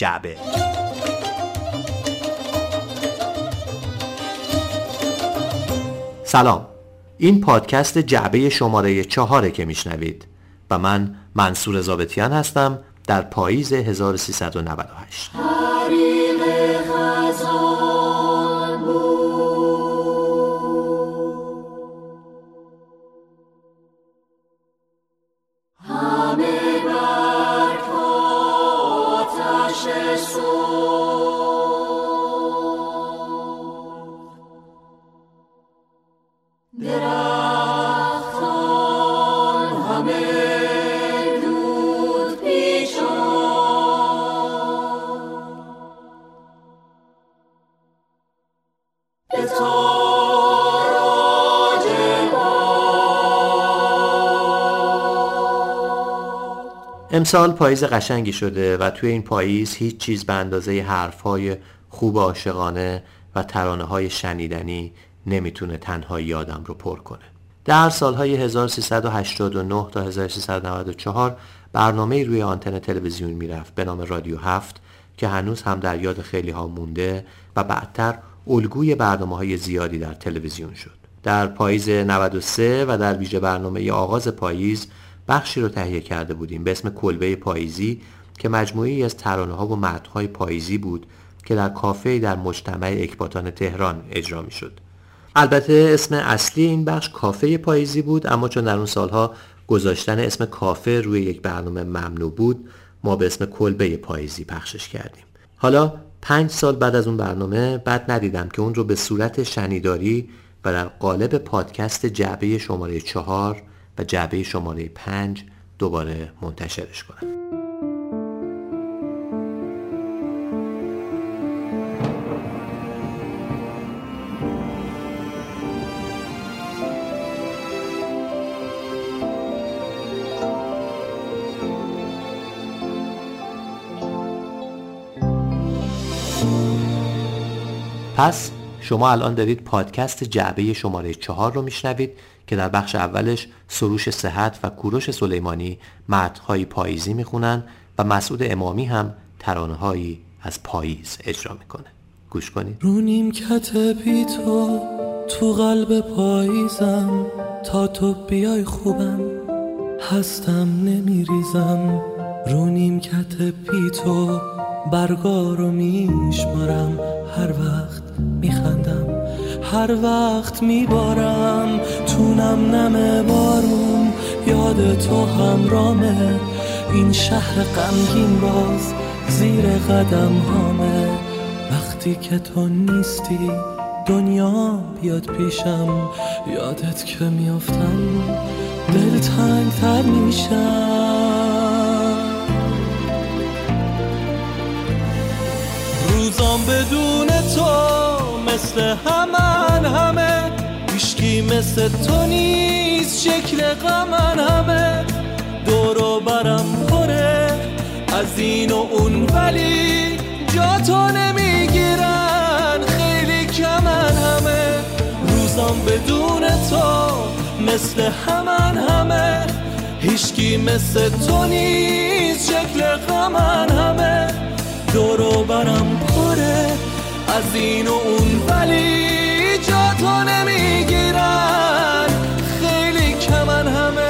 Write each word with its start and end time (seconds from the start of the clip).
جعبه. 0.00 0.36
سلام. 6.24 6.66
این 7.18 7.40
پادکست 7.40 7.98
جعبه 7.98 8.48
شماره 8.48 9.04
چهاره 9.04 9.50
که 9.50 9.64
میشنوید 9.64 10.26
و 10.70 10.78
من 10.78 11.14
منصور 11.34 11.80
زابتیان 11.80 12.32
هستم 12.32 12.78
در 13.06 13.22
پاییز 13.22 13.72
1398 13.72 15.30
امسال 57.12 57.52
پاییز 57.52 57.84
قشنگی 57.84 58.32
شده 58.32 58.76
و 58.76 58.90
توی 58.90 59.10
این 59.10 59.22
پاییز 59.22 59.74
هیچ 59.74 59.96
چیز 59.96 60.24
به 60.24 60.32
اندازه 60.32 60.82
حرفهای 60.82 61.56
خوب 61.88 62.18
عاشقانه 62.18 63.02
و 63.34 63.42
ترانه 63.42 63.84
های 63.84 64.10
شنیدنی 64.10 64.92
نمی‌تونه 65.26 65.76
تنهایی 65.76 66.34
آدم 66.34 66.62
رو 66.66 66.74
پر 66.74 66.98
کنه. 66.98 67.24
در 67.64 67.90
سالهای 67.90 68.36
1389 68.36 69.86
تا 69.92 70.02
1394 70.02 71.36
برنامه 71.72 72.24
روی 72.24 72.42
آنتن 72.42 72.78
تلویزیون 72.78 73.30
می‌رفت 73.30 73.74
به 73.74 73.84
نام 73.84 74.00
رادیو 74.00 74.38
هفت 74.38 74.80
که 75.16 75.28
هنوز 75.28 75.62
هم 75.62 75.80
در 75.80 76.02
یاد 76.02 76.20
خیلی 76.20 76.50
ها 76.50 76.66
مونده 76.66 77.26
و 77.56 77.64
بعدتر 77.64 78.18
الگوی 78.46 78.94
برنامه 78.94 79.36
های 79.36 79.56
زیادی 79.56 79.98
در 79.98 80.14
تلویزیون 80.14 80.74
شد. 80.74 81.00
در 81.22 81.46
پاییز 81.46 81.88
93 81.88 82.84
و 82.88 82.98
در 82.98 83.16
ویژه 83.16 83.40
برنامه 83.40 83.92
آغاز 83.92 84.28
پاییز 84.28 84.86
بخشی 85.30 85.60
رو 85.60 85.68
تهیه 85.68 86.00
کرده 86.00 86.34
بودیم 86.34 86.64
به 86.64 86.70
اسم 86.70 86.90
کلبه 86.90 87.36
پاییزی 87.36 88.00
که 88.38 88.48
مجموعی 88.48 89.02
از 89.02 89.16
ترانه 89.16 89.52
ها 89.52 89.66
و 89.66 89.76
متنهای 89.76 90.26
پاییزی 90.26 90.78
بود 90.78 91.06
که 91.44 91.54
در 91.54 91.68
کافه 91.68 92.18
در 92.18 92.36
مجتمع 92.36 92.96
اکباتان 93.00 93.50
تهران 93.50 94.02
اجرا 94.10 94.42
می 94.42 94.50
شد. 94.50 94.72
البته 95.36 95.90
اسم 95.94 96.14
اصلی 96.14 96.64
این 96.64 96.84
بخش 96.84 97.08
کافه 97.08 97.58
پاییزی 97.58 98.02
بود 98.02 98.26
اما 98.26 98.48
چون 98.48 98.64
در 98.64 98.76
اون 98.76 98.86
سالها 98.86 99.34
گذاشتن 99.66 100.18
اسم 100.18 100.44
کافه 100.44 101.00
روی 101.00 101.22
یک 101.22 101.42
برنامه 101.42 101.82
ممنوع 101.82 102.34
بود 102.34 102.68
ما 103.04 103.16
به 103.16 103.26
اسم 103.26 103.46
کلبه 103.46 103.96
پاییزی 103.96 104.44
پخشش 104.44 104.88
کردیم 104.88 105.24
حالا 105.56 105.92
پنج 106.22 106.50
سال 106.50 106.76
بعد 106.76 106.94
از 106.94 107.06
اون 107.06 107.16
برنامه 107.16 107.78
بعد 107.78 108.10
ندیدم 108.10 108.48
که 108.48 108.62
اون 108.62 108.74
رو 108.74 108.84
به 108.84 108.94
صورت 108.94 109.42
شنیداری 109.42 110.28
و 110.64 110.72
در 110.72 110.84
قالب 110.84 111.38
پادکست 111.38 112.06
جعبه 112.06 112.58
شماره 112.58 113.00
چهار 113.00 113.62
و 113.98 114.04
جعبه 114.04 114.42
شماره 114.42 114.88
پنج 114.88 115.44
دوباره 115.78 116.32
منتشرش 116.42 117.04
کنم. 117.04 117.40
پس 138.20 138.50
شما 138.80 139.10
الان 139.10 139.34
دارید 139.34 139.64
پادکست 139.64 140.24
جعبه 140.24 140.72
شماره 140.72 141.14
چهار 141.14 141.52
رو 141.52 141.62
میشنوید 141.62 142.10
که 142.50 142.56
در 142.56 142.68
بخش 142.68 142.94
اولش 142.94 143.48
سروش 143.68 144.10
صحت 144.10 144.58
و 144.62 144.70
کوروش 144.70 145.10
سلیمانی 145.10 145.78
متنهای 146.08 146.64
پاییزی 146.64 147.14
می‌خونن 147.14 147.62
و 147.98 148.04
مسعود 148.04 148.42
امامی 148.42 148.84
هم 148.84 149.14
ترانههایی 149.38 150.20
از 150.42 150.62
پاییز 150.62 151.18
اجرا 151.24 151.56
می‌کنه. 151.60 151.84
گوش 152.30 152.50
کنید. 152.50 152.76
رو 152.80 153.00
نیمکت 153.00 153.76
بی 153.76 154.24
تو 154.24 154.80
تو 155.28 155.52
قلب 155.52 156.00
پاییزم. 156.00 157.26
تا 157.64 157.86
تو 157.86 158.14
بیای 158.14 158.64
خوبم 158.64 159.20
هستم 160.10 160.68
نمیریزم. 160.84 162.02
رو 162.46 162.66
نیمکت 162.66 163.42
بی 163.42 163.90
تو 164.04 164.40
برگا 164.92 165.54
رو 165.54 165.70
میشمارم. 165.70 166.98
هر 167.36 167.50
وقت 167.50 168.02
میخندم 168.40 169.06
هر 169.72 169.96
وقت 170.02 170.62
میبارم. 170.62 171.80
تونم 172.20 172.74
نم 172.74 173.26
بارون 173.26 174.12
یاد 174.46 174.98
تو 174.98 175.26
همرامه. 175.26 176.40
این 176.92 177.12
شهر 177.12 177.54
غمگین 177.62 178.40
باز 178.40 178.92
زیر 179.28 179.64
قدم 179.64 180.38
هامه. 180.38 181.08
وقتی 181.70 182.14
که 182.14 182.38
تو 182.38 182.68
نیستی 182.68 183.50
دنیا 184.06 184.80
بیاد 185.02 185.26
پیشم. 185.26 186.08
یادت 186.54 187.06
که 187.06 187.24
میافتم 187.24 188.22
دل 188.88 189.18
تنگ 189.18 189.72
تر 189.80 190.02
میشم 190.02 190.50
روزام 196.08 196.60
بدون 196.64 197.26
تو 197.54 197.64
مثل 198.46 198.80
همان 198.80 199.84
همه. 199.84 200.59
هیشکی 201.00 201.40
مثل 201.40 201.88
تو 201.88 202.26
نیست 202.26 203.20
شکل 203.22 203.74
غمن 203.74 204.38
همه 204.38 205.04
دورو 205.66 206.20
برم 206.20 206.86
پره 206.88 207.50
از 208.12 208.38
این 208.38 208.72
و 208.72 208.86
اون. 208.90 209.26
ولی 209.26 210.16
جا 210.54 210.78
تو 210.86 211.08
نمی‌گیرن 211.08 212.80
خیلی 212.86 213.46
کمن 213.46 214.12
همه 214.12 214.74
روزام 215.28 215.80
بدون 215.86 216.48
تو 216.70 217.10
مثل 217.72 218.10
همان 218.26 218.78
همه 218.78 219.46
هیشکی 220.00 220.56
مثل 220.56 221.08
تو 221.08 221.44
نیست 221.44 222.52
شکل 222.52 222.82
غمن 222.82 223.70
همه 223.70 224.34
دورو 224.92 225.44
برم 225.44 226.00
پره 226.08 226.66
از 227.28 227.54
این 227.54 227.88
و 227.88 227.92
اون. 227.92 228.42
ولی 228.48 229.19
تو 229.94 230.24
نمی‌گیرن. 230.24 232.06
خیلی 232.60 233.12
کمن 233.12 233.68
همه. 233.68 234.00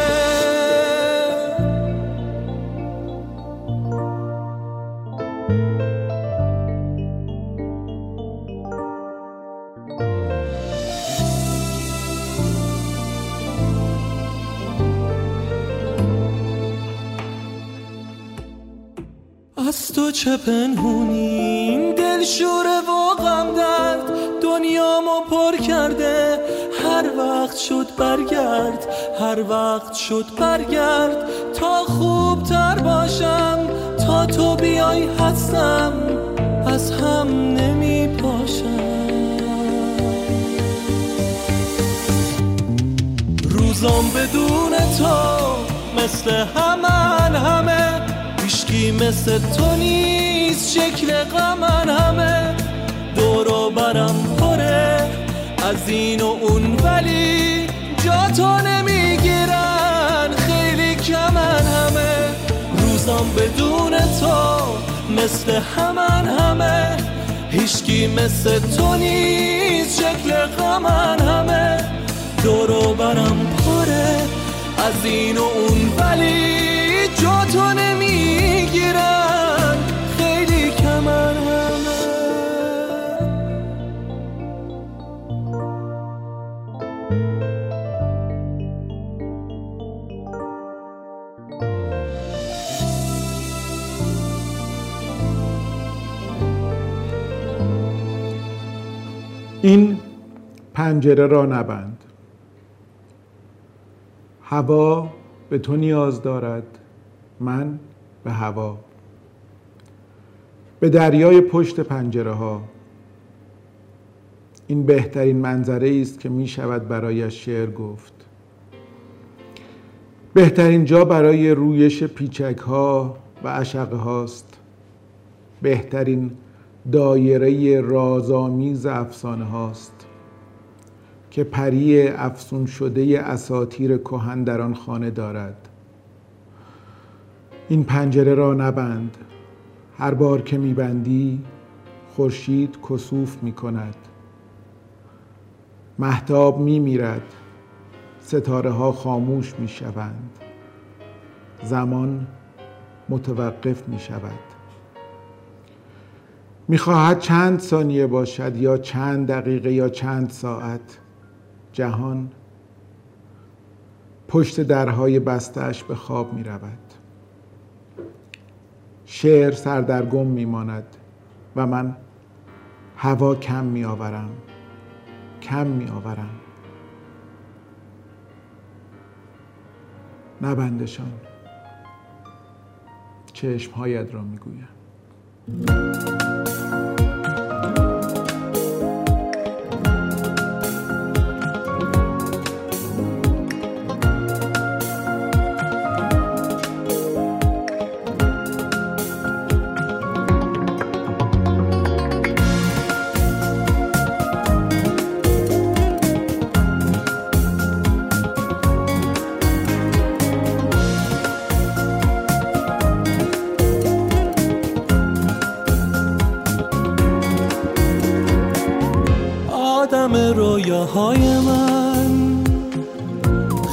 از 19.69 19.93
تو 19.93 20.11
چه 20.11 20.37
پنهونیم؟ 20.37 21.93
دل 21.95 22.25
شوره 22.25 22.81
و 22.81 23.15
غم 23.23 23.55
درد. 23.55 24.10
دنیامو 25.11 25.21
پر 25.31 25.57
کرده. 25.67 26.39
هر 26.85 27.05
وقت 27.19 27.57
شد 27.57 27.87
برگرد 27.99 28.87
هر 29.21 29.43
وقت 29.49 29.95
شد 29.95 30.25
برگرد. 30.39 31.17
تا 31.55 31.83
خوب 31.85 32.43
تر 32.43 32.79
باشم 32.79 33.59
تا 34.07 34.27
تو 34.27 34.57
بیای 34.57 35.09
هستم 35.09 35.93
از 36.67 36.91
هم 36.91 37.29
نمی 37.29 38.07
پاشم. 38.07 38.81
بدون 44.15 44.73
تو 44.99 45.07
مثل 46.03 46.31
همان 46.31 47.37
همه 47.37 48.01
هیشکی 48.43 48.91
مثل 48.91 49.39
تو 49.39 49.77
نیست 49.77 50.71
شکل 50.73 51.25
غمن 51.25 51.89
همه 51.89 52.57
دورو 53.17 53.71
برم 53.71 54.30
از 55.71 55.89
این 55.89 56.21
و 56.21 56.25
اون 56.25 56.75
ولی 56.75 57.67
جا 58.05 58.31
تو 58.37 58.59
نمی‌گیرن. 58.67 60.29
خیلی 60.37 60.95
کمن 60.95 61.65
همه. 61.67 62.15
روزام 62.83 63.31
بدون 63.37 63.99
تو 64.21 64.61
مثل 65.23 65.61
همن 65.77 66.29
همه. 66.29 66.97
هیچکی 67.51 68.07
مثل 68.07 68.59
تو 68.59 68.95
نیست 68.95 70.01
شکل 70.03 70.33
غمن 70.33 71.21
همه. 71.21 71.85
دورو 72.43 72.95
برم 72.95 73.57
پره 73.67 74.17
از 74.79 75.05
این 75.05 75.39
و 75.39 75.43
اون 75.43 75.93
ولی 75.99 77.09
جا 77.23 77.45
تو 77.53 77.75
نمی‌گیرن. 77.75 79.30
پنجره 100.81 101.27
را 101.27 101.47
نبند. 101.47 102.05
هوا 104.43 105.11
به 105.51 105.59
تو 105.59 105.77
نیاز 105.77 106.23
دارد 106.23 106.79
من 107.41 107.79
به 108.25 108.31
هوا. 108.31 108.79
به 110.81 110.89
دریای 110.89 111.41
پشت 111.41 111.81
پنجره 111.81 112.33
ها 112.33 112.63
این 114.67 114.87
بهترین 114.87 115.37
منظره 115.37 116.01
است 116.01 116.21
که 116.21 116.29
می 116.29 116.49
شود 116.49 116.89
برایش 116.89 117.45
شعر 117.45 117.71
گفت. 117.71 118.13
بهترین 120.35 120.85
جا 120.85 121.05
برای 121.05 121.51
رویش 121.51 122.05
پیچک 122.05 122.59
ها 122.59 123.17
و 123.45 123.49
عشقه 123.49 123.97
هاست 123.97 124.59
بهترین 125.63 126.31
دایره 126.93 127.81
رازآمیز 127.81 128.87
افسانه 128.87 129.45
هاست 129.45 130.00
که 131.31 131.45
پری 131.45 132.09
افسون 132.09 132.67
شده 132.67 133.21
اساتیر 133.21 133.97
کهن 133.97 134.45
در 134.45 134.61
آن 134.61 134.75
خانه 134.75 135.11
دارد. 135.11 135.69
این 137.69 137.85
پنجره 137.85 138.35
را 138.35 138.55
نبند. 138.55 139.17
هر 139.99 140.15
بار 140.15 140.43
که 140.43 140.59
میبندی 140.59 141.45
خورشید 142.09 142.79
کسوف 142.91 143.43
می 143.43 143.53
کند 143.53 143.97
محتاب 145.99 146.59
می 146.59 147.01
ستاره 148.21 148.71
ها 148.71 148.93
خاموش 148.93 149.55
می 149.59 149.69
شوند 149.69 150.31
زمان 151.63 152.27
متوقف 153.09 153.89
می 153.89 153.99
شود 153.99 154.39
چند 157.15 157.61
ثانیه 157.61 158.07
باشد 158.07 158.57
یا 158.57 158.79
چند 158.79 159.27
دقیقه 159.27 159.73
یا 159.73 159.89
چند 159.89 160.31
ساعت. 160.31 160.99
جهان 161.73 162.31
پشت 164.29 164.61
درهای 164.61 165.21
بستش 165.21 165.85
به 165.85 165.95
خواب 165.95 166.33
می 166.33 166.43
رود 166.43 166.79
شعر 169.05 169.53
سردرگم 169.53 170.27
میماند 170.27 170.97
و 171.57 171.67
من 171.67 171.97
هوا 172.97 173.35
کم 173.35 173.65
می 173.65 173.85
آورم 173.85 174.31
کم 175.43 175.67
می 175.67 175.89
آورم 175.91 176.31
نبندشان 180.43 181.13
چشمهایت 183.33 184.15
را 184.15 184.23
می 184.23 184.39
گویم 184.39 184.69
رویاهای 220.95 221.39
من 221.39 222.45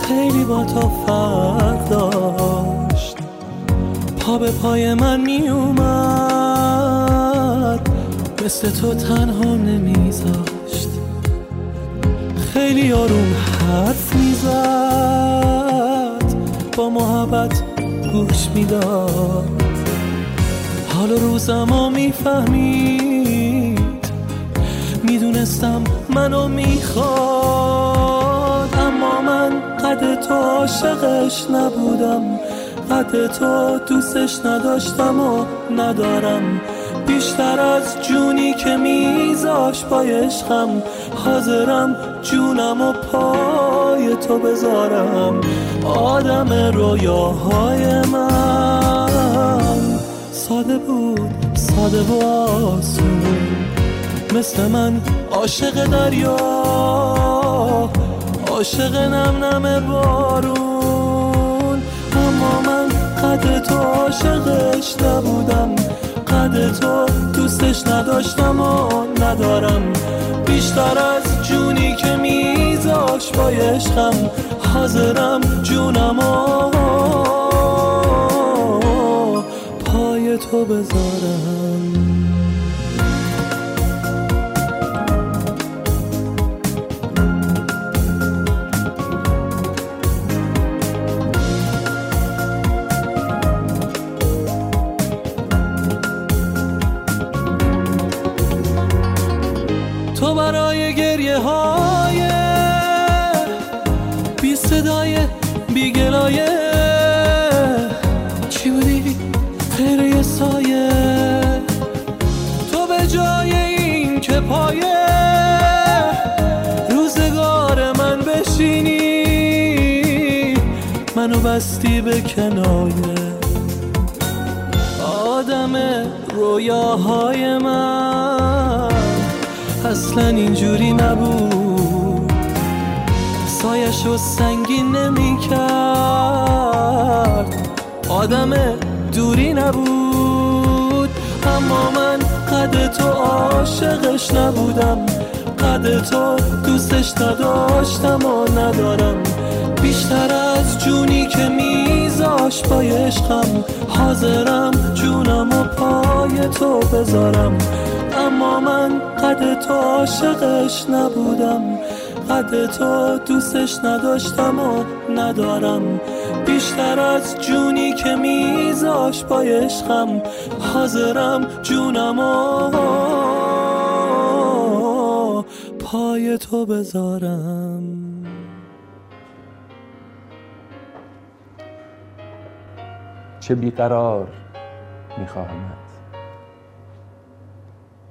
خیلی 0.08 0.46
با 0.46 0.64
تو 0.64 0.92
فرق 1.08 1.90
داشت. 1.90 3.18
پا 4.20 4.38
به 4.38 4.52
پای 4.52 4.94
من 4.94 5.22
می 5.22 5.48
اومد. 5.50 5.80
مثل 8.46 8.70
تو 8.70 8.94
تنها 8.94 9.56
نمیذاشت. 9.56 10.90
خیلی 12.54 12.94
آروم 12.94 13.34
حرف 13.62 14.16
می‌زد 14.16 14.54
با 16.78 16.90
محبت 16.90 17.64
گوش 18.14 18.48
می‌داد 18.56 19.62
حال 20.90 21.10
روزمو 21.10 21.90
می‌فهمید 21.90 23.27
می‌دونستم 25.28 25.84
منو 26.10 26.48
می‌خواد. 26.48 27.06
اما 28.80 29.22
من 29.22 29.50
قد 29.78 30.22
تو 30.22 30.34
عاشقش 30.34 31.46
نبودم. 31.52 32.40
قد 32.92 33.28
تو 33.28 33.80
دوستش 33.90 34.46
نداشتم 34.46 35.20
و 35.20 35.46
ندارم. 35.78 36.62
بیشتر 37.08 37.60
از 37.60 37.96
جونی 38.08 38.54
که 38.54 38.78
میذاش 38.78 39.84
با 39.84 40.02
عشقم. 40.02 40.70
حاضرم 41.16 41.96
جونم 42.22 42.82
و 42.82 42.94
پای 42.94 44.16
تو 44.16 44.40
بذارم. 44.40 45.42
آدم 45.96 46.54
رویاهای 46.74 48.02
من. 48.02 49.08
ساده 50.32 50.78
بود 50.78 51.32
ساده 51.56 52.02
و 52.02 52.48
مثل 54.38 54.68
من 54.68 55.02
عاشق 55.32 55.86
دریا 55.86 56.38
عاشق 58.52 58.96
نم 58.96 59.46
نم 59.46 59.88
بارون. 59.88 61.82
اما 62.16 62.62
من 62.66 62.88
قد 63.24 63.64
تو 63.64 63.76
عاشقش 63.76 64.96
نبودم 65.02 65.76
قد 66.28 66.80
تو 66.80 67.06
دوستش 67.34 67.88
نداشتم 67.88 68.60
و 68.62 69.04
ندارم. 69.24 69.94
بیشتر 70.46 70.98
از 70.98 71.48
جونی 71.48 71.96
که 71.96 72.16
میذاش 72.16 73.32
با 73.32 73.50
عشقم 73.50 74.30
حاضرم 74.74 75.42
جونم 75.64 76.20
و 76.20 76.72
پای 79.86 80.38
تو 80.38 80.66
بذارم. 80.66 81.67
به 122.08 122.22
کنایه. 122.22 123.34
آدم 125.26 125.74
رویاهای 126.36 127.58
من 127.58 128.90
اصلا 129.86 130.28
اینجوری 130.28 130.94
نبود. 130.94 132.32
سایش 133.48 134.06
رو 134.06 134.18
سنگین 134.18 134.96
نمی 134.96 135.38
کرد 135.50 135.68
آدم 138.10 138.54
دوری 139.16 139.54
نبود. 139.54 141.10
اما 141.58 141.92
من 141.92 142.20
قد 142.52 142.92
تو 142.92 143.08
عاشقش 143.08 144.34
نبودم. 144.34 145.06
قد 145.60 146.04
تو 146.04 146.36
دوستش 146.66 147.14
نداشتم 147.22 148.26
و 148.26 148.60
ندارم. 148.60 149.47
بیشتر 149.88 150.34
از 150.34 150.86
جونی 150.86 151.28
که 151.28 151.50
میذاش 151.50 152.62
با 152.62 152.82
عشقم. 152.82 153.64
حاضرم 153.88 154.72
جونم 154.94 155.50
و 155.50 155.64
پای 155.64 156.50
تو 156.50 156.80
بذارم. 156.80 157.58
اما 158.18 158.60
من 158.60 159.00
قد 159.00 159.60
تو 159.60 159.74
عاشقش 159.74 160.90
نبودم. 160.90 161.62
قد 162.30 162.66
تو 162.66 163.18
دوستش 163.18 163.78
نداشتم 163.84 164.60
و 164.60 164.84
ندارم. 165.14 166.00
بیشتر 166.46 167.00
از 167.00 167.36
جونی 167.40 167.94
که 167.94 168.16
میذاش 168.16 169.24
با 169.24 169.42
عشقم. 169.42 170.22
حاضرم 170.60 171.48
جونم 171.64 172.20
و 172.20 172.72
پای 175.80 176.38
تو 176.38 176.66
بذارم. 176.66 178.07
چه 183.48 183.56
بیقرار 183.56 184.28
میخواهمت 185.18 185.88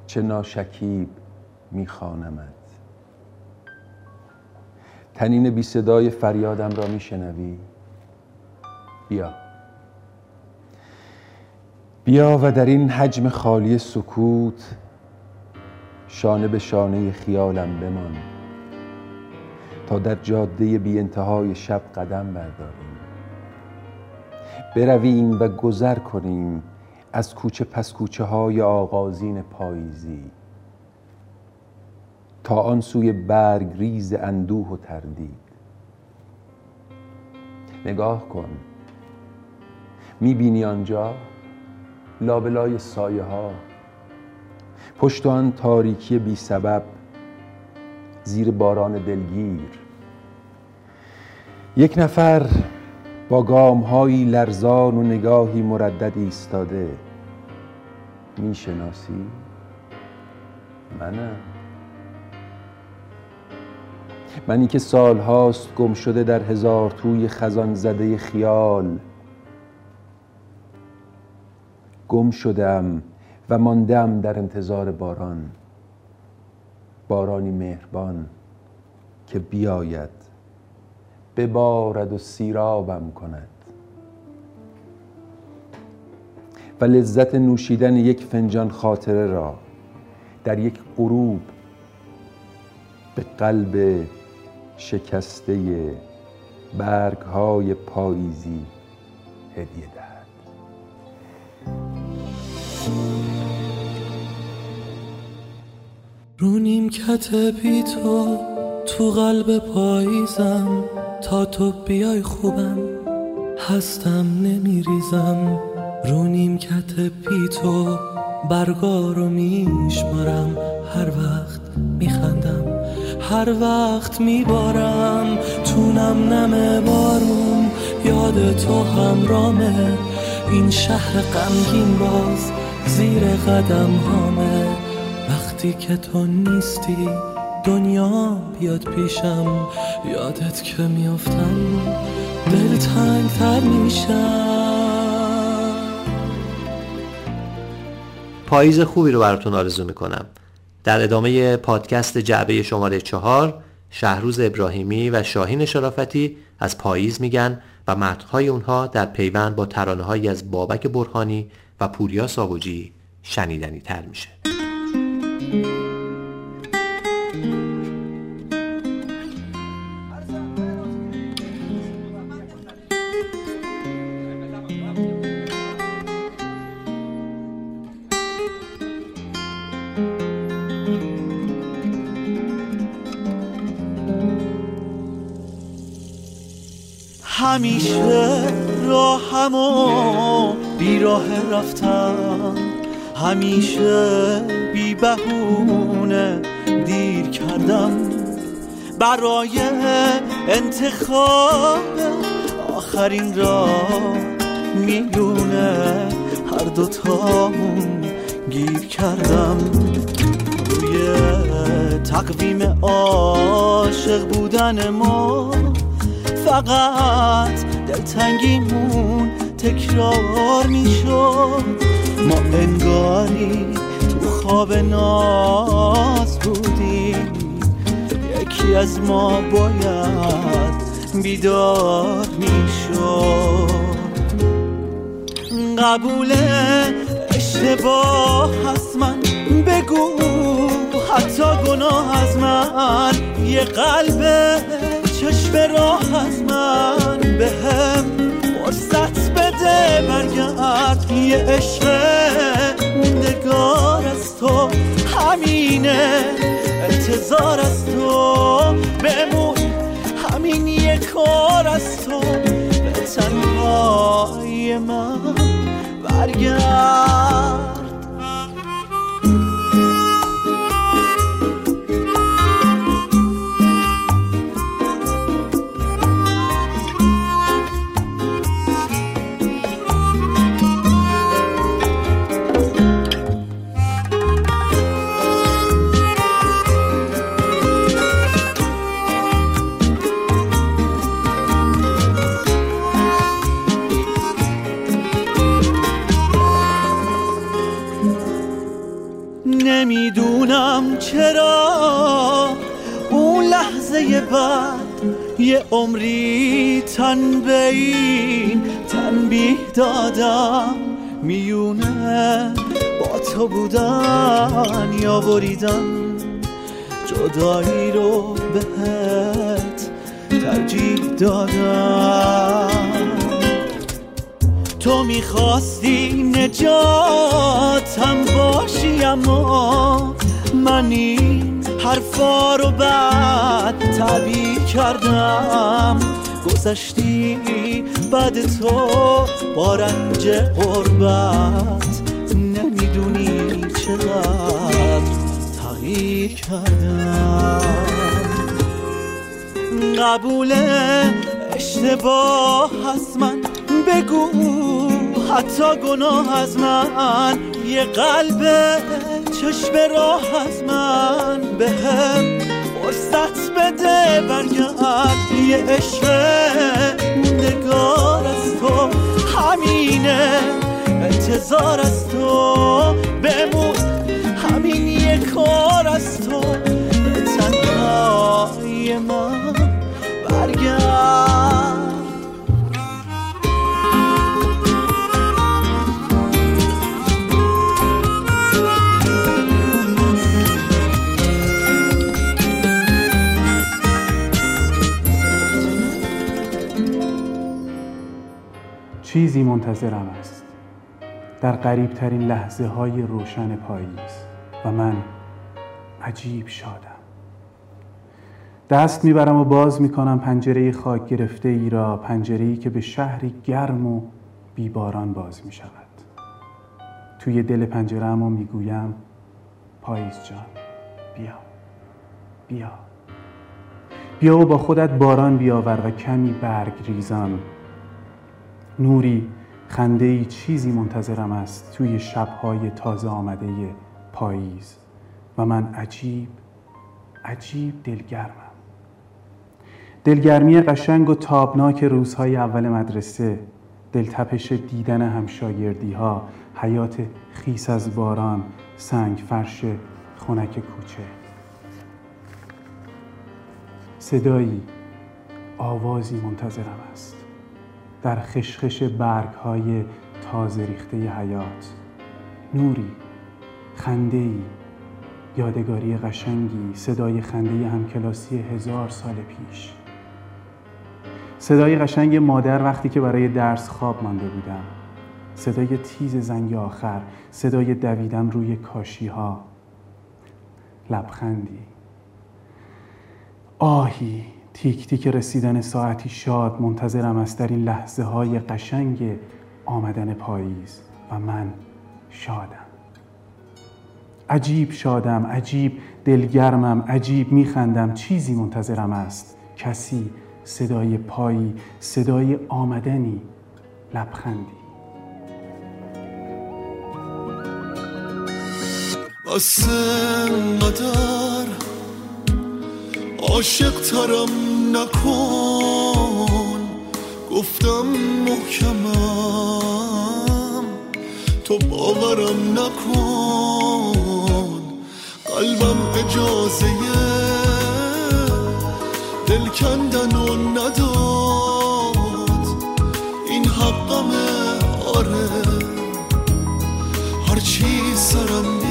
چه 0.06 0.22
ناشکیب 0.22 1.08
میخوانمت. 1.70 2.54
تنین 5.14 5.50
بی 5.50 5.62
صدای 5.62 6.10
فریادم 6.10 6.70
را 6.70 6.86
میشنوی؟ 6.86 7.58
بیا. 9.08 9.32
بیا 12.04 12.38
و 12.42 12.52
در 12.52 12.66
این 12.66 12.90
حجم 12.90 13.28
خالی 13.28 13.78
سکوت 13.78 14.76
شانه 16.08 16.48
به 16.48 16.58
شانه 16.58 17.12
خیالم 17.12 17.80
بمان 17.80 18.16
تا 19.86 19.98
در 19.98 20.14
جاده 20.14 20.78
بی 20.78 20.98
انتهای 20.98 21.54
شب 21.54 21.82
قدم 21.94 22.34
برداریم. 22.34 22.95
برویم 24.76 25.40
و 25.40 25.48
گذر 25.48 25.98
کنیم 25.98 26.62
از 27.12 27.34
کوچه 27.34 27.64
پس 27.64 27.92
کوچه 27.92 28.24
های 28.24 28.62
آغازین 28.62 29.42
پاییزی. 29.42 30.30
تا 32.44 32.54
آن 32.54 32.80
سوی 32.80 33.12
برگ 33.12 33.78
ریز 33.78 34.14
اندوه 34.14 34.68
و 34.68 34.76
تردید. 34.76 35.38
نگاه 37.84 38.28
کن. 38.28 38.48
می‌بینی 40.20 40.64
آنجا 40.64 41.14
لابلای 42.20 42.78
سایه 42.78 43.22
ها. 43.22 43.50
پشت 44.98 45.26
آن 45.26 45.52
تاریکی 45.52 46.18
بی 46.18 46.36
سبب 46.36 46.82
زیر 48.24 48.50
باران 48.50 48.92
دلگیر. 48.92 49.70
یک 51.76 51.94
نفر 51.98 52.46
با 53.28 53.42
گامهایی 53.42 54.24
لرزان 54.24 54.96
و 54.96 55.02
نگاهی 55.02 55.62
مردد 55.62 56.12
ایستاده. 56.16 56.90
می‌شناسی 58.38 59.26
منم. 61.00 61.36
منی 64.48 64.66
که 64.66 64.78
سالهاست 64.78 65.74
گم 65.74 65.94
شده 65.94 66.24
در 66.24 66.42
هزار 66.42 66.90
توی 66.90 67.28
خزان 67.28 67.74
زده 67.74 68.16
خیال. 68.16 68.98
گم 72.08 72.30
شدم 72.30 73.02
و 73.50 73.58
ماندم 73.58 74.20
در 74.20 74.38
انتظار 74.38 74.92
باران. 74.92 75.50
بارانی 77.08 77.50
مهربان 77.50 78.26
که 79.26 79.38
بیاید. 79.38 80.25
ببارد 81.36 82.12
و 82.12 82.18
سیرابم 82.18 83.12
کند. 83.14 83.48
و 86.80 86.84
لذت 86.84 87.34
نوشیدن 87.34 87.96
یک 87.96 88.24
فنجان 88.24 88.70
خاطره 88.70 89.26
را 89.26 89.54
در 90.44 90.58
یک 90.58 90.74
غروب 90.96 91.40
به 93.14 93.24
قلب 93.38 94.06
شکسته 94.76 95.94
برگ 96.78 97.18
های 97.18 97.74
پاییزی 97.74 98.66
هدیه 99.56 99.86
دهد. 99.94 100.26
رو 106.38 106.58
نیمکت 106.58 107.34
بی 107.34 107.82
تو 107.82 108.38
تو 108.86 109.10
قلب 109.10 109.58
پاییزم. 109.58 110.84
تا 111.22 111.44
تو 111.44 111.72
بیای 111.72 112.22
خوبم 112.22 112.78
هستم 113.68 114.26
نمیریزم. 114.42 115.60
رو 116.04 116.22
نیمکت 116.22 117.00
بی 117.00 117.48
تو 117.48 117.98
برگا 118.50 119.12
رو 119.12 119.28
میشمارم. 119.28 120.56
هر 120.94 121.08
وقت 121.08 121.60
میخندم 121.98 122.64
هر 123.30 123.54
وقت 123.60 124.20
میبارم. 124.20 125.38
تونم 125.64 126.32
نم 126.32 126.84
بارون 126.84 127.70
یاد 128.04 128.56
تو 128.56 128.84
همرامه. 128.84 129.98
این 130.50 130.70
شهر 130.70 131.20
غمگین 131.20 131.98
باز 131.98 132.50
زیر 132.86 133.22
قدم 133.22 133.90
هامه. 133.90 134.66
وقتی 135.28 135.72
که 135.72 135.96
تو 135.96 136.26
نیستی 136.26 137.08
دنیا 137.66 138.38
بیاد 138.60 138.84
پیشم 138.84 139.68
یادت 140.12 140.62
که 140.62 140.82
میافتم 140.82 141.80
دل 142.52 142.76
تنگ 142.76 143.30
تر 143.30 143.60
میشم. 143.60 144.56
پاییز 148.46 148.80
خوبی 148.80 149.10
رو 149.10 149.20
براتون 149.20 149.54
آرزو 149.54 149.84
می‌کنم. 149.84 150.26
در 150.84 151.02
ادامه 151.02 151.56
پادکست 151.56 152.18
جعبه 152.18 152.62
شماره 152.62 153.00
چهار 153.00 153.62
شهروز 153.90 154.40
ابراهیمی 154.40 155.10
و 155.10 155.22
شاهین 155.22 155.64
شرافتی 155.64 156.36
از 156.58 156.78
پاییز 156.78 157.20
میگن 157.20 157.62
و 157.88 157.96
متنهای 157.96 158.48
اونها 158.48 158.86
در 158.86 159.06
پیوند 159.06 159.56
با 159.56 159.66
ترانه 159.66 160.28
از 160.28 160.50
بابک 160.50 160.86
برهانی 160.86 161.50
و 161.80 161.88
پوریا 161.88 162.26
ساوجی 162.26 162.92
شنیدنی 163.22 163.80
تر 163.80 164.02
میشه. 164.02 164.28
همیشه 187.56 188.42
راهم 188.86 189.54
و 189.54 190.52
بیراه 190.78 191.24
رفتم 191.50 192.54
همیشه 193.16 194.40
بی 194.72 194.94
بهونه 194.94 196.42
دیر 196.86 197.26
کردم 197.26 197.90
برای 198.98 199.60
انتخاب 200.48 201.80
آخرین 202.76 203.36
را 203.36 203.68
میلونه 204.74 206.08
هر 206.50 206.64
دوتامون 206.74 208.04
گیر 208.50 208.78
کردم 208.78 209.56
روی 210.68 211.08
تقویم 212.04 212.78
عاشق 212.82 214.28
بودن 214.28 214.88
ما 214.88 215.50
فقط 216.46 217.64
دلتنگیمون 217.88 219.30
تکرار 219.58 220.66
می‌شد. 220.66 221.64
ما 222.28 222.36
انگاری 222.58 223.66
تو 224.08 224.30
خواب 224.30 224.72
ناز 224.72 226.38
بودیم. 226.38 227.32
یکی 228.40 228.74
از 228.74 229.00
ما 229.00 229.40
باید 229.40 230.74
بیدار 231.22 232.26
می‌شد. 232.38 233.86
قبول 235.78 236.32
اشتباه 237.30 238.50
هست 238.66 238.96
من 238.96 239.20
بگو 239.66 240.10
حتی 241.14 241.42
گناه 241.66 242.22
از 242.22 242.36
من. 242.36 243.12
یه 243.46 243.60
قلب 243.60 244.22
چشم 245.20 245.56
راه 245.56 246.26
از 246.26 246.42
من 246.42 247.20
به 247.38 247.48
هم 247.48 248.04
فرصت 248.64 249.30
بده 249.30 250.06
برگرد. 250.08 251.10
یه 251.10 251.36
عشق 251.36 251.84
مونده 252.96 253.32
همینه 255.16 256.24
انتظار 256.90 257.60
از 257.60 257.86
تو. 257.86 258.56
بمون 259.04 259.56
همین 260.32 260.66
یه 260.66 260.98
کار 261.14 261.68
از 261.68 262.04
تو. 262.04 262.20
به 262.20 262.90
تنهای 263.16 264.78
من 264.78 265.34
برگرد. 266.02 267.05
عمری 305.70 306.82
تن 306.96 307.40
به 307.40 307.68
این 307.68 308.62
تنبیه 308.88 309.56
دادم. 309.74 310.74
میونه 311.22 312.54
با 313.00 313.18
تو 313.18 313.48
بودن 313.48 314.90
یا 315.00 315.20
بریدن. 315.20 316.16
جدایی 317.06 317.92
رو 317.92 318.34
بهت 318.54 319.90
ترجیح 320.30 321.00
دادم. 321.18 322.68
تو 324.80 325.04
می‌خواستی 325.04 326.22
نجاتم 326.36 328.24
باشی 328.38 329.04
اما 329.04 330.14
من 330.54 330.90
این 330.90 331.64
حرفا 331.84 332.56
رو 332.56 332.70
بعد 332.70 333.90
تعبیر 333.98 334.55
کردم 334.76 336.00
گذشتی 336.46 337.38
بعد 338.12 338.58
تو 338.58 338.88
با 339.56 339.74
رنج 339.74 340.28
قربت 340.28 342.02
نمی‌دونی 342.34 343.60
چقدر 343.60 345.00
تغییر 345.62 346.34
کردم. 346.34 347.60
قبول 349.98 350.52
اشتباه 351.52 352.70
هست 352.86 353.16
من 353.16 353.42
بگو 353.86 354.30
حتی 355.34 355.76
گناه 355.76 356.38
از 356.38 356.56
من 356.56 357.38
یه 357.66 357.84
قلب 357.84 358.42
چشم 359.40 359.94
راه 359.94 360.22
از 360.46 360.62
من 360.62 361.40
به 361.58 361.70
هم 361.70 362.38
فرصت 362.82 363.50
بده 363.50 364.20
برگرد. 364.28 364.65
یه 365.48 365.56
عشق 365.56 366.04
موندگار 367.16 368.26
از 368.26 368.54
تو. 368.60 368.90
همینه 369.38 370.40
انتظار 370.88 371.80
از 371.80 372.08
تو. 372.08 373.05
چیزی 399.36 399.48
منتظرم 399.48 400.10
است. 400.20 400.42
در 401.40 401.52
قریب 401.52 401.92
ترین 401.92 402.22
لحظه 402.22 402.66
های 402.66 403.02
روشن 403.02 403.56
پاییز 403.56 404.26
و 404.64 404.72
من 404.72 404.96
عجیب 406.02 406.48
شادم. 406.48 406.80
دست 408.70 409.04
می‌برم 409.04 409.36
و 409.36 409.44
باز 409.44 409.82
می‌کنم 409.82 410.18
پنجره 410.18 410.72
خاک 410.72 411.06
گرفته 411.06 411.48
ای 411.48 411.70
را 411.70 411.96
پنجره 411.96 412.44
ای 412.44 412.56
که 412.56 412.70
به 412.70 412.80
شهری 412.80 413.34
گرم 413.44 413.86
و 413.86 414.02
بیباران 414.54 415.12
باز 415.12 415.46
می‌شود. 415.46 415.70
توی 417.18 417.42
دل 417.42 417.66
پنجره 417.66 418.04
اما 418.06 418.28
می‌گویم 418.28 418.94
پاییز 419.82 420.14
جان 420.28 420.46
بیا 421.16 421.34
بیا. 422.48 422.70
بیا 424.20 424.38
و 424.38 424.44
با 424.44 424.58
خودت 424.58 424.90
باران 424.90 425.36
بیاور 425.36 425.86
و 425.86 425.90
کمی 425.90 426.32
برگ 426.32 426.72
ریزان. 426.86 427.38
نوری 428.78 429.28
خنده 429.68 430.24
چیزی 430.24 430.72
منتظرم 430.72 431.32
است 431.32 431.72
توی 431.72 431.98
شبهای 431.98 432.70
تازه 432.70 433.08
آمده 433.08 433.46
پاییز 434.12 434.76
و 435.38 435.46
من 435.46 435.74
عجیب 435.74 436.28
عجیب 437.24 437.74
دلگرمم. 437.84 438.30
دلگرمی 440.04 440.60
قشنگ 440.60 441.08
و 441.08 441.14
تابناک 441.14 441.84
روزهای 441.84 442.36
اول 442.36 442.68
مدرسه 442.68 443.38
دلتپش 443.92 444.52
دیدن 444.52 445.02
همشاگردی 445.02 445.92
ها 445.92 446.28
حیات 446.54 446.96
خیس 447.32 447.70
از 447.70 447.94
باران 447.94 448.42
سنگ 448.76 449.16
فرش 449.16 449.64
خنک 450.16 450.50
کوچه. 450.50 451.02
صدایی 453.98 454.62
آوازی 455.58 456.20
منتظرم 456.20 456.78
است. 456.92 457.15
در 458.06 458.20
خشخش 458.20 458.82
برگ 458.82 459.34
های 459.34 459.84
تازه 460.32 460.66
ریخته 460.66 460.96
حیات. 460.96 461.74
نوری 462.54 462.90
خنده 463.76 464.16
ای 464.16 464.38
یادگاری 465.36 465.96
قشنگی 465.96 466.74
صدای 466.74 467.20
خنده 467.20 467.68
همکلاسی 467.68 468.38
هزار 468.38 468.88
سال 468.88 469.14
پیش. 469.14 469.72
صدای 471.38 471.76
قشنگ 471.76 472.16
مادر 472.16 472.62
وقتی 472.62 472.88
که 472.88 473.00
برای 473.00 473.28
درس 473.28 473.68
خواب 473.68 474.02
مانده 474.02 474.28
بودم. 474.28 474.64
صدای 475.34 475.76
تیز 475.76 476.16
زنگ 476.16 476.54
آخر 476.54 477.00
صدای 477.30 477.74
دویدن 477.74 478.30
روی 478.30 478.56
کاشی 478.56 479.06
ها 479.06 479.44
لبخندی. 480.90 481.58
آهی. 483.58 484.35
تیک 484.56 484.86
تیک 484.86 485.06
رسیدن 485.06 485.60
ساعتی 485.60 486.08
شاد 486.08 486.60
منتظرم 486.60 487.16
است 487.16 487.38
در 487.38 487.46
این 487.48 487.64
لحظه 487.64 488.02
های 488.02 488.38
قشنگ 488.38 489.18
آمدن 489.64 490.14
پاییز 490.14 490.80
و 491.10 491.18
من 491.18 491.52
شادم. 492.10 492.66
عجیب 494.30 494.72
شادم 494.72 495.26
عجیب 495.26 495.78
دلگرمم 496.04 496.84
عجیب 496.88 497.32
میخندم. 497.32 497.94
چیزی 497.94 498.34
منتظرم 498.34 498.92
است. 498.92 499.36
کسی 499.56 500.10
صدای 500.44 500.98
پایی 500.98 501.54
صدای 501.80 502.38
آمدنی. 502.48 503.20
لبخندی. 503.94 504.56
واسه 509.26 509.70
مدار 510.60 511.46
عاشق 513.18 513.80
ترم. 513.80 514.45
نکن. 514.72 516.60
گفتم 517.30 517.86
محکمم. 518.26 518.86
تو 521.44 521.58
باورم 521.58 522.52
نکن. 522.52 523.92
قلبم 525.24 525.76
اجازه 525.94 526.66
دل 529.26 529.46
کندن 529.48 530.16
و 530.16 530.34
نداد. 530.34 531.96
این 533.30 533.44
حقمه 533.44 534.58
آره. 534.94 535.28
هرچی 537.28 537.96
سرم 537.96 538.65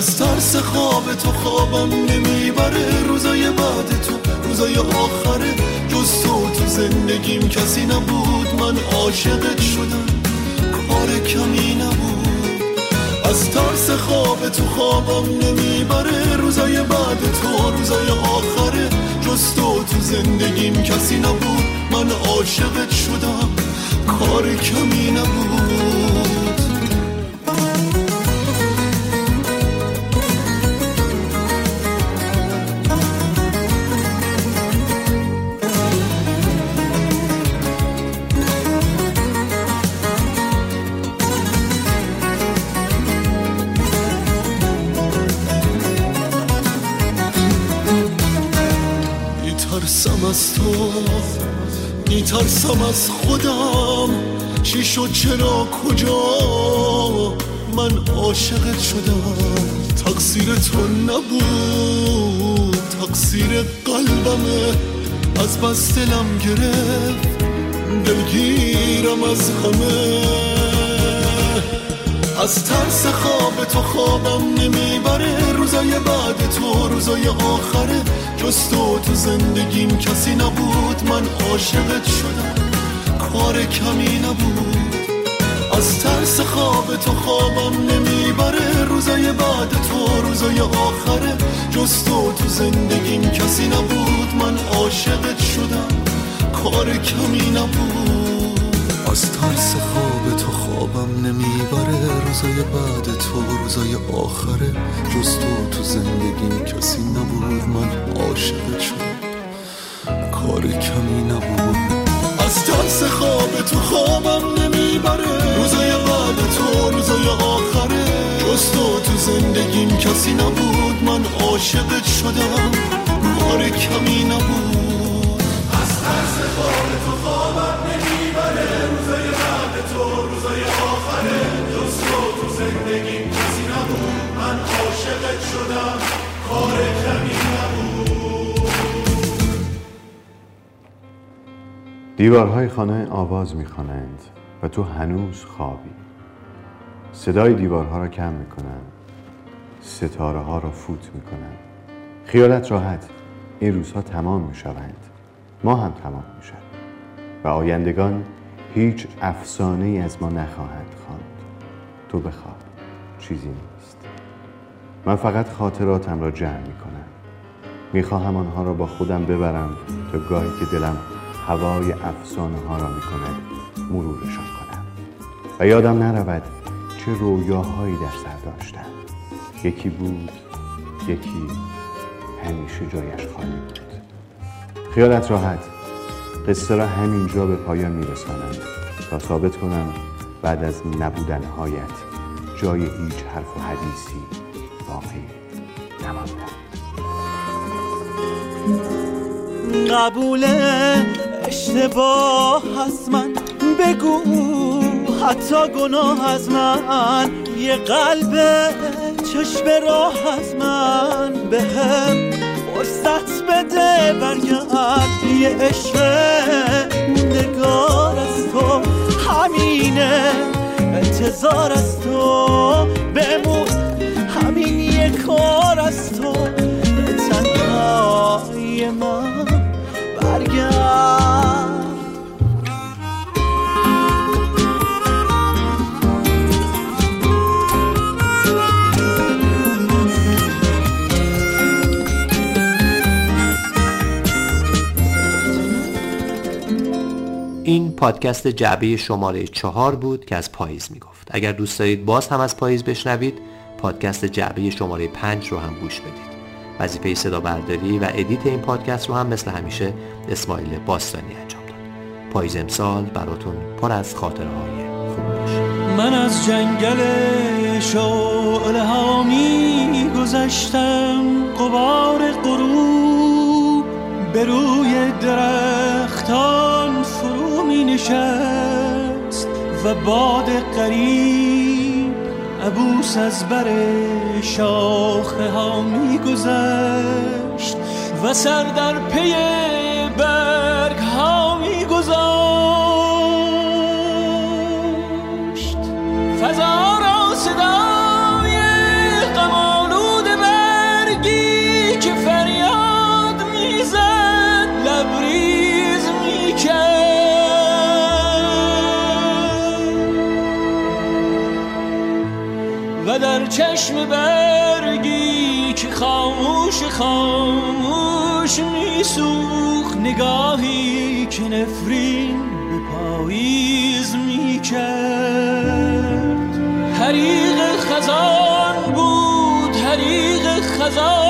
از 0.00 0.16
ترس 0.16 0.56
خواب 0.56 1.14
تو 1.14 1.32
خوابم 1.32 1.94
نمی‌بره. 1.94 3.02
روزای 3.08 3.50
بعد 3.50 4.02
تو 4.02 4.30
روزای 4.48 4.76
آخره. 4.76 5.54
جز 5.88 6.22
تو 6.22 6.50
تو 6.50 6.66
زندگیم 6.66 7.48
کسی 7.48 7.86
نبود. 7.86 8.54
من 8.60 8.76
عاشقت 8.92 9.60
شدم. 9.60 10.06
کار 10.88 11.18
کمی 11.18 11.74
نبود. 11.74 12.28
از 13.24 13.50
ترس 13.50 13.90
خواب 13.90 14.48
تو 14.48 14.64
خوابم 14.66 15.28
نمی‌بره. 15.46 16.36
روزای 16.36 16.76
بعد 16.82 17.18
تو 17.42 17.70
روزای 17.78 18.08
آخره. 18.08 18.88
جز 19.20 19.54
تو 19.54 19.84
تو 19.84 20.00
زندگیم 20.00 20.82
کسی 20.82 21.16
نبود. 21.16 21.64
من 21.92 22.10
عاشقت 22.10 22.90
شدم. 22.94 23.48
کار 24.06 24.54
کمی 24.56 25.10
نبود. 25.10 25.89
میترسم 52.32 52.82
از 52.82 53.10
خودم. 53.10 54.08
چی 54.62 54.84
شد 54.84 55.12
چرا 55.12 55.68
کجا؟ 55.84 56.16
من 57.76 58.14
عاشقت 58.16 58.80
شدم. 58.80 59.36
تقصیر 60.04 60.54
تو 60.54 60.78
نبود. 60.88 62.78
تقصیر 63.00 63.48
قلبمه 63.84 64.74
از 65.40 65.58
بس 65.60 65.94
دلم 65.94 66.38
گرفت. 66.38 67.38
دلگیرم 68.04 69.22
از 69.22 69.50
همه 69.50 70.22
از 72.42 72.64
ترس 72.64 73.06
خواب 73.06 73.64
تو 73.64 73.82
خوابم 73.82 74.44
نمی‌بره. 74.54 75.52
روزای 75.52 75.90
بعد 75.90 76.50
تو 76.50 76.88
روزای 76.88 77.28
آخره. 77.28 78.02
جز 78.36 78.68
تو 78.70 78.98
تو 78.98 79.14
زندگیم 79.14 79.98
کسی 79.98 80.34
نبود. 80.34 80.49
من 81.04 81.50
عاشقت 81.50 82.06
شدم. 82.06 82.54
کار 83.18 83.62
کمی 83.62 84.18
نبود. 84.18 84.76
از 85.72 85.98
ترس 85.98 86.40
خواب 86.40 86.96
تو 86.96 87.12
خوابم 87.12 87.76
نمی‌بره. 87.90 88.84
روزای 88.88 89.22
بعد 89.32 89.70
تو 89.70 90.22
روزای 90.22 90.60
آخره. 90.60 91.36
جز 91.70 92.04
تو 92.04 92.32
تو 92.32 92.48
زندگیم 92.48 93.30
کسی 93.30 93.66
نبود. 93.66 94.34
من 94.40 94.58
عاشقت 94.78 95.40
شدم. 95.40 95.88
کار 96.52 96.96
کمی 96.96 97.50
نبود. 97.50 98.60
از 99.10 99.32
ترس 99.32 99.74
خواب 99.74 100.36
تو 100.36 100.52
خوابم 100.52 101.26
نمی‌بره. 101.26 101.98
روزای 102.26 102.62
بعد 102.62 103.04
تو 103.04 103.56
روزای 103.62 103.94
آخره. 104.12 104.72
جز 105.14 105.38
تو 105.38 105.76
تو 105.76 105.82
زندگیم 105.82 106.64
کسی 106.64 107.02
نبود. 107.02 107.68
من 107.68 108.20
عاشقت 108.22 108.80
شدم. 108.80 109.09
کار 110.60 110.72
کمی 110.72 111.22
نبود. 111.22 111.76
از 112.46 112.64
ترس 112.64 113.02
خواب 113.02 113.50
تو 113.70 113.76
خوابم 113.76 114.62
نمی‌بره. 114.62 115.56
روزای 115.56 115.90
بعد 115.90 116.38
تو 116.56 116.90
روزای 116.90 117.28
آخره. 117.28 118.04
جز 118.40 118.72
تو 118.72 119.00
تو 119.00 119.16
زندگیم 119.16 119.96
کسی 119.96 120.32
نبود. 120.34 121.02
من 121.04 121.24
عاشقت 121.40 122.06
شدم. 122.20 122.70
کار 123.40 123.68
کمی 123.68 124.24
نبود. 124.24 125.42
از 125.82 125.90
ترس 126.02 126.36
خواب 126.56 126.88
تو 127.04 127.28
خوابم 127.28 127.78
نمی‌بره. 127.88 128.68
روزای 128.90 129.28
بعد 129.42 129.74
تو 129.92 130.02
روزای 130.28 130.62
آخره. 130.92 131.40
جز 131.72 131.94
تو 132.06 132.20
تو 132.40 132.54
زندگیم 132.58 133.30
کسی 133.30 133.64
نبود. 133.72 134.38
من 134.38 134.58
عاشقت 134.60 135.40
شدم. 135.52 135.98
کار 136.48 136.78
کمی 137.02 137.39
دیوارهای 142.20 142.68
خانه 142.68 143.06
آواز 143.10 143.56
می‌خوانند 143.56 144.20
و 144.62 144.68
تو 144.68 144.82
هنوز 144.82 145.44
خوابی. 145.44 145.90
صدای 147.12 147.54
دیوارها 147.54 147.98
را 147.98 148.08
کم 148.08 148.32
می‌کنند. 148.32 148.92
ستاره 149.80 150.38
ها 150.38 150.58
را 150.58 150.70
فوت 150.70 151.10
می‌کنند. 151.14 151.58
خیالت 152.24 152.72
راحت. 152.72 153.08
این 153.60 153.74
روزها 153.74 154.02
تمام 154.02 154.42
می‌شوند. 154.42 154.96
ما 155.64 155.76
هم 155.76 155.92
تمام 156.02 156.24
می‌شویم. 156.36 156.60
و 157.44 157.48
آیندگان 157.48 158.24
هیچ 158.74 159.06
افسانه 159.22 159.84
ای 159.84 159.98
از 159.98 160.22
ما 160.22 160.28
نخواهند 160.28 160.94
خواند. 161.06 161.24
تو 162.08 162.20
بخواب. 162.20 162.56
چیزی 163.18 163.48
نیست. 163.48 163.98
من 165.06 165.16
فقط 165.16 165.48
خاطراتم 165.48 166.20
را 166.20 166.30
جمع 166.30 166.60
می‌کنم. 166.60 167.04
می‌خواهم 167.92 168.36
آنها 168.36 168.62
را 168.62 168.72
با 168.72 168.86
خودم 168.86 169.24
ببرم 169.24 169.76
تا 170.12 170.18
گاهی 170.18 170.50
که 170.60 170.76
دلم 170.78 170.96
هوای 171.46 171.92
افسانه 171.92 172.58
ها 172.68 172.76
را 172.76 172.88
می‌کند 172.88 173.40
مرورشان 173.90 174.44
کنم. 174.44 174.86
و 175.60 175.66
یادم 175.66 176.02
نرود 176.02 176.42
چه 176.98 177.12
رویاهایی 177.20 177.94
در 177.94 178.00
سر 178.24 178.50
داشتم. 178.50 178.90
یکی 179.64 179.88
بود 179.88 180.30
یکی 181.08 181.46
همیشه 182.44 182.86
جایش 182.92 183.26
خالی 183.36 183.50
بود. 183.50 183.80
خیالت 184.94 185.30
راحت. 185.30 185.64
قصه 186.48 186.76
را 186.76 186.86
همینجا 186.86 187.46
به 187.46 187.56
پایان 187.56 187.90
میرسانم 187.90 188.50
تا 189.10 189.18
ثابت 189.18 189.56
کنم 189.56 189.94
بعد 190.42 190.64
از 190.64 190.82
نبودنهایت 191.00 191.90
جای 192.62 192.80
هیچ 192.80 193.24
حرف 193.34 193.56
و 193.56 193.60
حدیثی 193.60 194.20
باقی 194.88 195.24
نمانده. 196.04 196.32
قبول 199.94 200.44
اشتباه 201.50 202.62
از 202.86 203.08
من 203.10 203.32
بگو 203.78 204.22
حتی 205.26 205.68
گناه 205.68 206.30
از 206.30 206.48
من. 206.48 207.30
یه 207.58 207.76
قلب 207.76 208.34
چشم 209.32 209.66
راه 209.88 210.14
از 210.38 210.54
من 210.54 211.32
به 211.50 211.62
هم 211.62 212.30
فرصت 212.74 213.42
بده 213.42 214.12
برگرد. 214.20 215.24
یه 215.40 215.56
عشق 215.60 215.96
موندگار 217.08 218.18
از 218.18 218.52
تو 218.52 218.82
همینه 219.30 220.32
انتظار 220.80 221.72
از 221.72 222.00
تو. 222.00 222.86
بمون. 223.14 223.79
این 247.64 247.92
پادکست 247.92 248.48
جعبه 248.48 248.96
شماره 248.96 249.46
چهار 249.46 249.94
بود 249.94 250.24
که 250.24 250.36
از 250.36 250.52
پاییز 250.52 250.88
می‌گفت. 250.92 251.28
اگر 251.30 251.52
دوست 251.52 251.78
دارید 251.78 252.04
باز 252.04 252.28
هم 252.28 252.40
از 252.40 252.56
پاییز 252.56 252.84
بشنوید 252.84 253.38
پادکست 253.78 254.24
جعبه 254.24 254.70
شماره 254.70 255.08
پنج 255.08 255.48
رو 255.48 255.58
هم 255.58 255.74
گوش 255.80 256.00
بدید. 256.00 256.30
وظیفه 256.80 257.14
صدا 257.14 257.40
برداری 257.40 257.98
و 257.98 258.08
edit 258.14 258.46
این 258.46 258.60
پادکست 258.60 259.08
رو 259.08 259.14
هم 259.14 259.26
مثل 259.26 259.50
همیشه 259.50 259.94
اسماعیل 260.28 260.78
باستانی 260.86 261.34
انجام 261.42 261.62
داد. 261.66 261.76
پاییز 262.32 262.56
امسال 262.56 263.04
براتون 263.04 263.54
پر 263.82 263.92
از 263.92 264.14
خاطره 264.14 264.48
های 264.48 264.88
خوب 265.14 265.38
باشه. 265.40 265.60
من 265.96 266.14
از 266.14 266.46
جنگل 266.46 267.00
شعله 267.80 268.82
ها 268.82 269.22
می 269.22 270.10
گذشتم. 270.16 271.54
غبار 271.58 272.32
غروب 272.32 273.84
به 274.32 274.44
روی 274.44 275.12
درختان 275.22 277.04
می 277.70 277.84
نشست 277.84 279.48
و 279.84 279.94
باد 279.94 280.50
قریب 280.76 282.14
عبوس 282.66 283.16
از 283.16 283.48
بر 283.48 283.66
شاخه 284.42 285.50
ها 285.50 285.82
می 285.82 286.18
گذشت 286.18 287.76
و 288.24 288.34
سر 288.34 288.64
در 288.64 288.98
پی 288.98 289.34
برگ 290.18 290.89
چشم 313.80 314.06
برگی 314.08 315.72
که 315.72 315.90
خاموش 315.90 316.82
خاموش 316.82 318.58
میسوخ 318.58 319.96
نگاهی 319.96 321.26
که 321.26 321.42
نفرین 321.42 322.38
به 322.70 322.78
پاییز 322.92 324.14
می‌کرد. 324.14 324.80
حریق 327.00 327.58
خزان 327.78 328.92
بود 328.94 329.76
حریق 329.76 330.60
خزان 330.60 331.29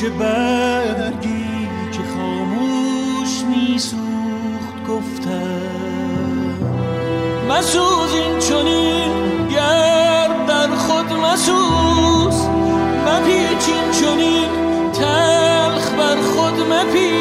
گوش 0.00 0.10
برگی 0.10 1.68
که 1.92 1.98
خاموش 2.14 3.44
می 3.48 3.78
سوخت 3.78 4.88
گفتم 4.88 5.60
مسوز 7.50 8.14
این 8.14 8.38
چنین 8.38 9.48
گرد 9.48 10.46
در 10.46 10.68
خود 10.76 11.12
مسوز 11.12 12.48
مپیچین 13.06 13.90
چونین 14.00 14.48
تلخ 14.92 15.90
بر 15.90 16.16
خود 16.16 16.72
مپیچ. 16.72 17.19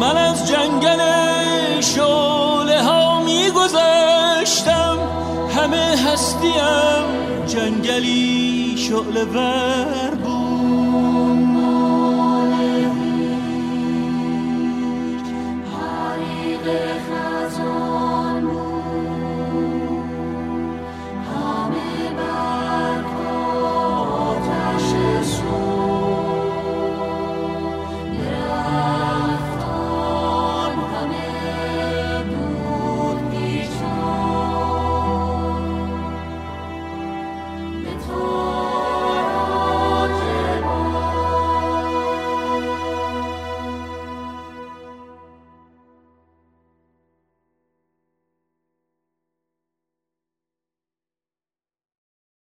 من 0.00 0.16
از 0.16 0.48
جنگل 0.48 1.00
شعله 1.80 2.82
ها 2.82 3.20
می 3.24 3.50
گذشتم 3.50 4.98
همه 5.56 5.96
هستیم 6.06 7.04
جنگلی 7.46 8.74
شعله 8.76 9.24
ور. 9.24 10.17